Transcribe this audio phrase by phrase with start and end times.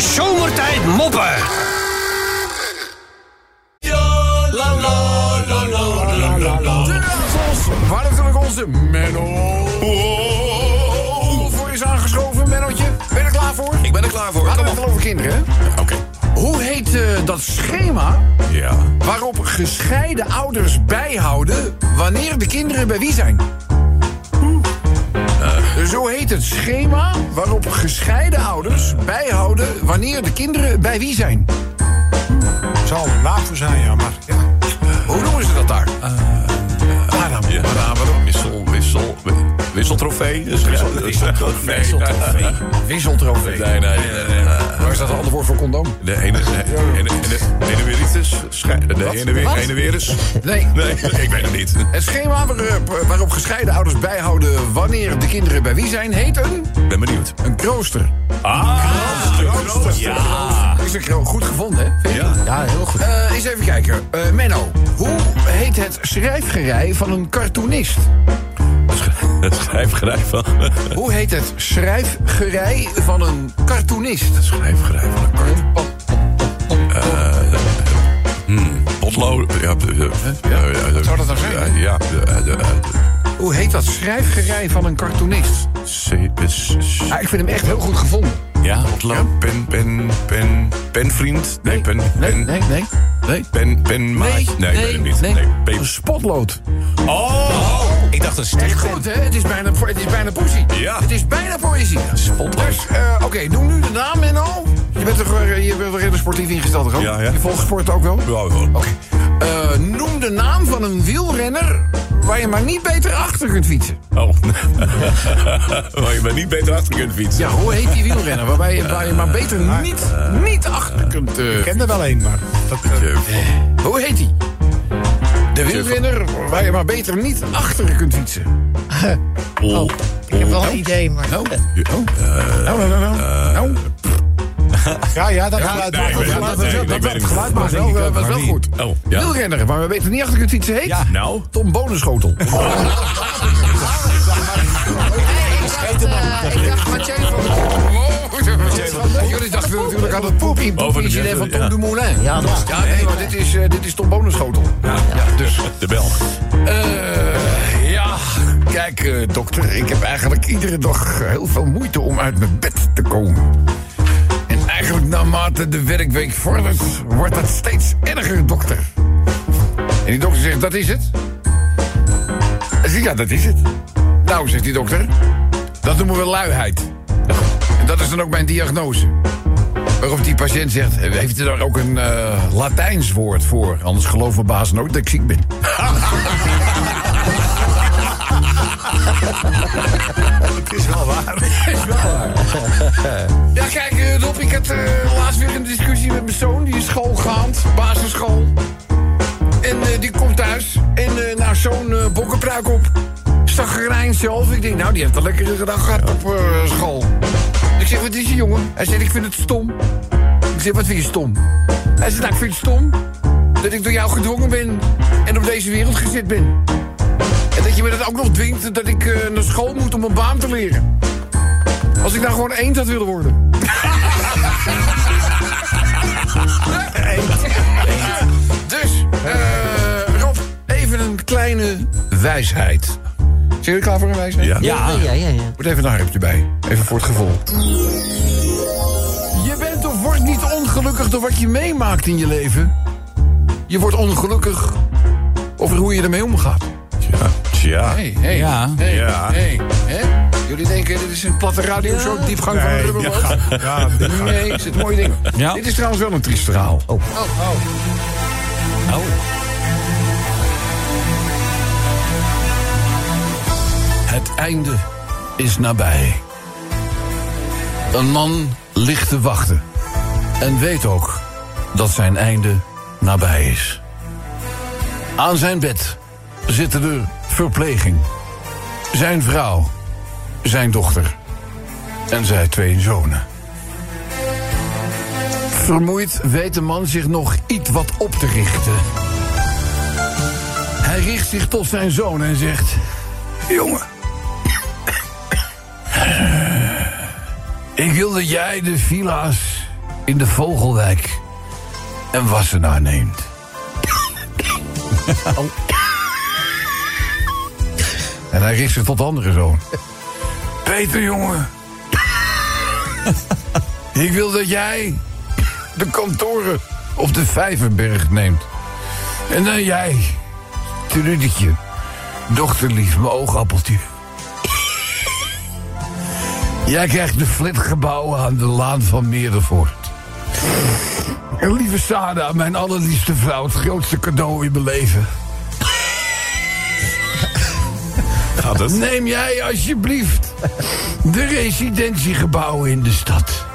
[0.00, 1.34] Zomertijd moppen.
[7.88, 9.26] Waar natuurlijk onze Menno.
[11.50, 12.84] Voor is aangeschoven, Mennootje.
[13.08, 13.74] Ben je er klaar voor?
[13.82, 14.42] Ik ben er klaar voor.
[14.42, 15.80] We hadden Kom het over kinderen, hè?
[15.80, 15.94] Oké.
[16.34, 18.18] Hoe heet eh, dat schema
[18.50, 18.76] Ja.
[18.98, 23.40] waarop gescheiden ouders bijhouden wanneer de kinderen bij wie zijn?
[26.28, 31.46] Heet het schema waarop gescheiden ouders bijhouden wanneer de kinderen bij wie zijn.
[32.86, 34.36] Zal een voor zijn, ja, maar ja.
[35.06, 35.88] Hoe noemen ze dat daar?
[37.10, 37.40] Ja.
[37.48, 37.62] ja.
[37.94, 38.27] Waarom?
[39.78, 40.44] Wissel, wissel, wisseltrofee.
[40.44, 40.62] Dus
[41.02, 42.42] wisseltrofee.
[42.42, 42.52] Nee,
[42.86, 43.58] Wisseltrofee.
[43.58, 43.80] nee, nee.
[43.80, 44.44] nee, nee, nee.
[44.78, 45.86] Waar is dat een ander woord voor condoom?
[46.02, 46.44] De ene, de
[46.96, 47.38] ene, de
[47.72, 48.28] ene weer iets is.
[48.28, 50.14] De ene weer, ene weer is.
[50.42, 50.66] Nee.
[50.74, 51.74] Nee, ik weet het niet.
[51.90, 56.64] Het schema waarop, waarop gescheiden ouders bijhouden wanneer de kinderen bij wie zijn, heet een,
[56.88, 57.34] Ben benieuwd.
[57.44, 58.08] een krooster.
[58.42, 58.78] Ah,
[59.96, 60.76] Ja.
[60.84, 62.08] Is een goed gevonden, hè?
[62.14, 62.32] Ja.
[62.44, 63.00] Ja, heel goed.
[63.00, 63.94] Eh, eens even kijken.
[64.10, 67.98] Eh, Menno, hoe heet het schrijfgerij van een cartoonist?
[69.64, 70.44] Schrijfgerij van.
[70.94, 74.30] Hoe heet het schrijfgerij van een cartoonist?
[74.40, 75.86] Schrijfgerij van een kart.
[79.00, 79.52] Potlood.
[79.62, 79.74] Ja,
[80.50, 81.02] ja.
[81.02, 81.76] Zou dat nou zijn?
[81.78, 81.96] Ja,
[83.38, 85.68] Hoe heet dat schrijfgerij van een cartoonist?
[86.08, 86.76] C- is-
[87.20, 88.30] ik vind hem echt heel goed gevonden.
[88.62, 89.38] Ja, potlood.
[89.38, 90.68] Pen, pen, pen.
[90.92, 91.58] Penvriend.
[91.62, 91.96] Nee, pen.
[91.96, 92.44] Nee, pen.
[92.44, 92.84] nee, nee.
[93.26, 93.44] Nee.
[93.50, 94.30] Pen, pen, maat.
[94.58, 95.14] Nee, nee, nee.
[95.20, 96.60] Nee, Een pen- spotlood.
[97.06, 97.37] Oh!
[98.18, 98.92] Ik dacht een Echt sticht.
[98.92, 99.12] goed, hè?
[99.12, 100.64] Het is bijna, het is bijna poëzie.
[100.74, 100.98] Ja.
[101.00, 101.98] Het is bijna poëzie.
[102.14, 102.66] Spotlood.
[102.66, 104.64] Dus, eh, oké, noem nu de naam, Menno.
[104.90, 107.02] Je bent toch eh, je bent wel redelijk sportief ingesteld, toch?
[107.02, 107.30] Ja, ja.
[107.30, 108.16] Je volgt sport ook wel?
[108.16, 108.76] Ja, gewoon.
[108.76, 108.86] Oké.
[109.38, 111.90] Eh, noem de naam van een wielrenner
[112.24, 113.98] waar je maar niet beter achter kunt fietsen.
[114.14, 114.34] Oh.
[116.02, 117.40] Waar je maar niet beter achter kunt fietsen.
[117.40, 120.02] Ja, hoe heet die wielrenner waarbij je, waar je maar beter niet,
[120.44, 122.38] niet achter kunt Ik ken er wel één, maar...
[122.68, 122.78] Dat,
[123.82, 124.47] Hoe heet die?
[125.58, 128.42] De wielrenner waar je maar beter niet achter kunt fietsen.
[129.62, 129.90] Oh.
[130.26, 131.28] Ik heb wel een idee, maar...
[131.28, 131.98] Nou, oh.
[132.64, 133.52] nou, nou, nou, nou.
[133.52, 133.76] nou.
[135.14, 136.22] ja, ja, dat geluid ik wel
[137.14, 138.48] ik was wel, ik eh, maar wel niet.
[138.48, 138.68] goed.
[138.80, 139.18] Oh, ja.
[139.20, 140.86] Wielrenner waar je beter niet achter kunt fietsen heet?
[140.86, 141.04] Ja.
[141.12, 141.42] Nou?
[141.50, 142.34] Tom Bonenschotel.
[146.54, 149.47] ik dacht Mathieu van de Jullie dachten
[150.10, 151.68] natuurlijk aan het poepie Over de- incident van Tom ja.
[151.68, 152.22] Dumoulin.
[152.22, 154.62] Ja, dat was Ja, nee, maar dit is, eh, dit is Tom Bonenschotel.
[154.82, 155.60] Ja, dus...
[155.78, 156.18] De Belg.
[156.64, 158.16] Eh, ja,
[158.72, 162.88] kijk, eh, dokter, ik heb eigenlijk iedere dag heel veel moeite om uit mijn bed
[162.94, 163.42] te komen.
[164.46, 168.78] En eigenlijk naarmate de werkweek vordert, wordt dat steeds erger, dokter.
[170.04, 171.10] En die dokter zegt, dat is het?
[172.74, 173.56] Hij zegt, ja, dat is het.
[174.24, 175.06] Nou, zegt die dokter,
[175.80, 176.80] dat noemen we luiheid.
[177.80, 179.06] En dat is dan ook mijn diagnose.
[180.00, 183.78] Waarop die patiënt zegt, heeft u daar ook een eh, Latijns woord voor?
[183.82, 185.38] Anders gelooft mijn baas nooit dat ik ziek ben.
[190.54, 191.34] Het is wel waar.
[193.54, 194.78] Ja, kijk, eh, Rob, ik had eh,
[195.16, 196.64] laatst weer een discussie met mijn zoon.
[196.64, 198.46] Die is schoolgaand, basisschool.
[199.60, 200.78] En die komt thuis.
[200.94, 202.80] En nou, zo'n bokkenpruik op.
[203.44, 204.52] Staggerijn zelf.
[204.52, 206.34] Ik denk, nou, die heeft een lekkere dag gehad op
[206.66, 207.04] school.
[207.88, 208.72] Zeg, wat is er, jongen?
[208.74, 209.70] Hij zegt, ik vind het stom.
[210.54, 211.32] Ik zeg, wat vind je stom?
[212.00, 212.90] Hij zegt, nou, ik vind het stom
[213.62, 214.78] dat ik door jou gedwongen ben
[215.24, 216.62] en op deze wereld gezet ben.
[217.56, 220.04] En dat je me dat ook nog dwingt dat ik eh, naar school moet om
[220.04, 220.98] een baan te leren.
[222.02, 223.50] Als ik nou gewoon eend had willen worden.
[228.66, 231.76] dus, eh Rob, even een kleine
[232.08, 232.98] wijsheid.
[233.68, 234.46] Zijn jullie klaar voor een wijsheid?
[234.46, 234.58] Ja.
[234.60, 235.28] Ja, ja, ja.
[235.28, 235.42] ja.
[235.56, 236.46] Moet even een harp erbij.
[236.68, 237.30] Even voor het gevoel.
[239.44, 242.74] Je bent of wordt niet ongelukkig door wat je meemaakt in je leven.
[243.66, 244.72] Je wordt ongelukkig
[245.56, 246.64] over hoe je ermee omgaat.
[247.10, 247.18] Ja.
[247.50, 247.94] Tja.
[247.94, 248.68] Hey, hey, Ja.
[248.76, 249.28] hey, Ja.
[249.32, 249.60] hey?
[250.48, 253.36] Jullie denken, dit is een platte radio, zo diepgang van Nee, rubberboot?
[253.50, 253.88] ja, ja,
[254.24, 255.16] Nee, er zitten mooie dingen.
[255.36, 255.52] Ja.
[255.52, 256.80] Dit is trouwens wel een triest verhaal.
[256.86, 257.00] Oh.
[258.86, 259.47] Het
[264.48, 264.76] einde
[265.36, 266.20] is nabij.
[267.94, 269.62] Een man ligt te wachten.
[270.40, 271.20] En weet ook
[271.74, 272.54] dat zijn einde
[272.98, 273.80] nabij is.
[275.16, 275.96] Aan zijn bed
[276.46, 277.96] zitten de verpleging.
[278.92, 279.68] Zijn vrouw,
[280.42, 281.16] zijn dochter
[282.10, 283.26] en zijn twee zonen.
[285.48, 288.76] Vermoeid weet de man zich nog iets wat op te richten.
[290.82, 292.76] Hij richt zich tot zijn zoon en zegt...
[293.48, 293.97] Jongen,
[297.78, 299.66] ik wil dat jij de villa's
[300.04, 301.18] in de Vogelwijk
[302.12, 303.18] een wassenaar neemt.
[308.30, 309.58] En hij richt zich tot de andere zoon.
[310.64, 311.48] Peter, jongen.
[314.04, 314.98] Ik wil dat jij
[315.76, 316.60] de kantoren
[316.94, 318.42] op de Vijverberg neemt.
[319.30, 319.96] En dan jij,
[320.86, 321.54] Trudetje,
[322.28, 323.76] dochterlief, mijn oogappeltje.
[326.68, 329.90] Jij krijgt de flatgebouwen aan de Laan van Meerdervoort.
[331.38, 335.06] En lieve Sada, mijn allerliefste vrouw, het grootste cadeau in mijn leven.
[338.36, 338.72] Gaat het?
[338.72, 340.32] Neem jij alsjeblieft
[341.02, 343.46] de residentiegebouwen in de stad.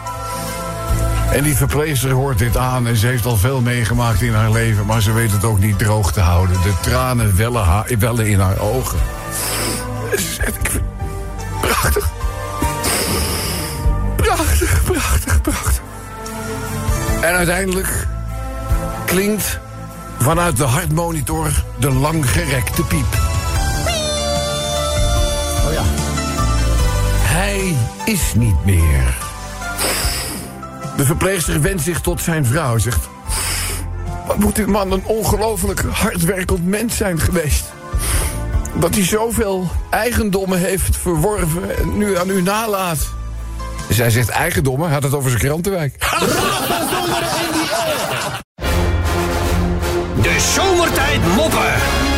[1.32, 4.86] En die verpleegster hoort dit aan en ze heeft al veel meegemaakt in haar leven...
[4.86, 6.62] maar ze weet het ook niet droog te houden.
[6.62, 9.00] De tranen wellen, haar, wellen in haar ogen.
[11.62, 12.22] Prachtig.
[15.04, 15.82] Prachtig, prachtig.
[17.22, 18.08] En uiteindelijk
[19.06, 19.60] klinkt
[20.20, 23.06] vanuit de hartmonitor de langgerekte piep.
[27.22, 29.18] Hij is niet meer.
[30.98, 33.10] De verpleegster wendt zich tot zijn vrouw, zegt...
[34.28, 37.64] Wat moet dit man een ongelooflijk hardwerkend mens zijn geweest.
[38.80, 43.14] Dat hij zoveel eigendommen heeft verworven en nu aan u nalaat.
[43.94, 45.96] Zij zegt eigendommen, had het over zijn krantenwijk.
[50.22, 52.13] De zomertijd moppen.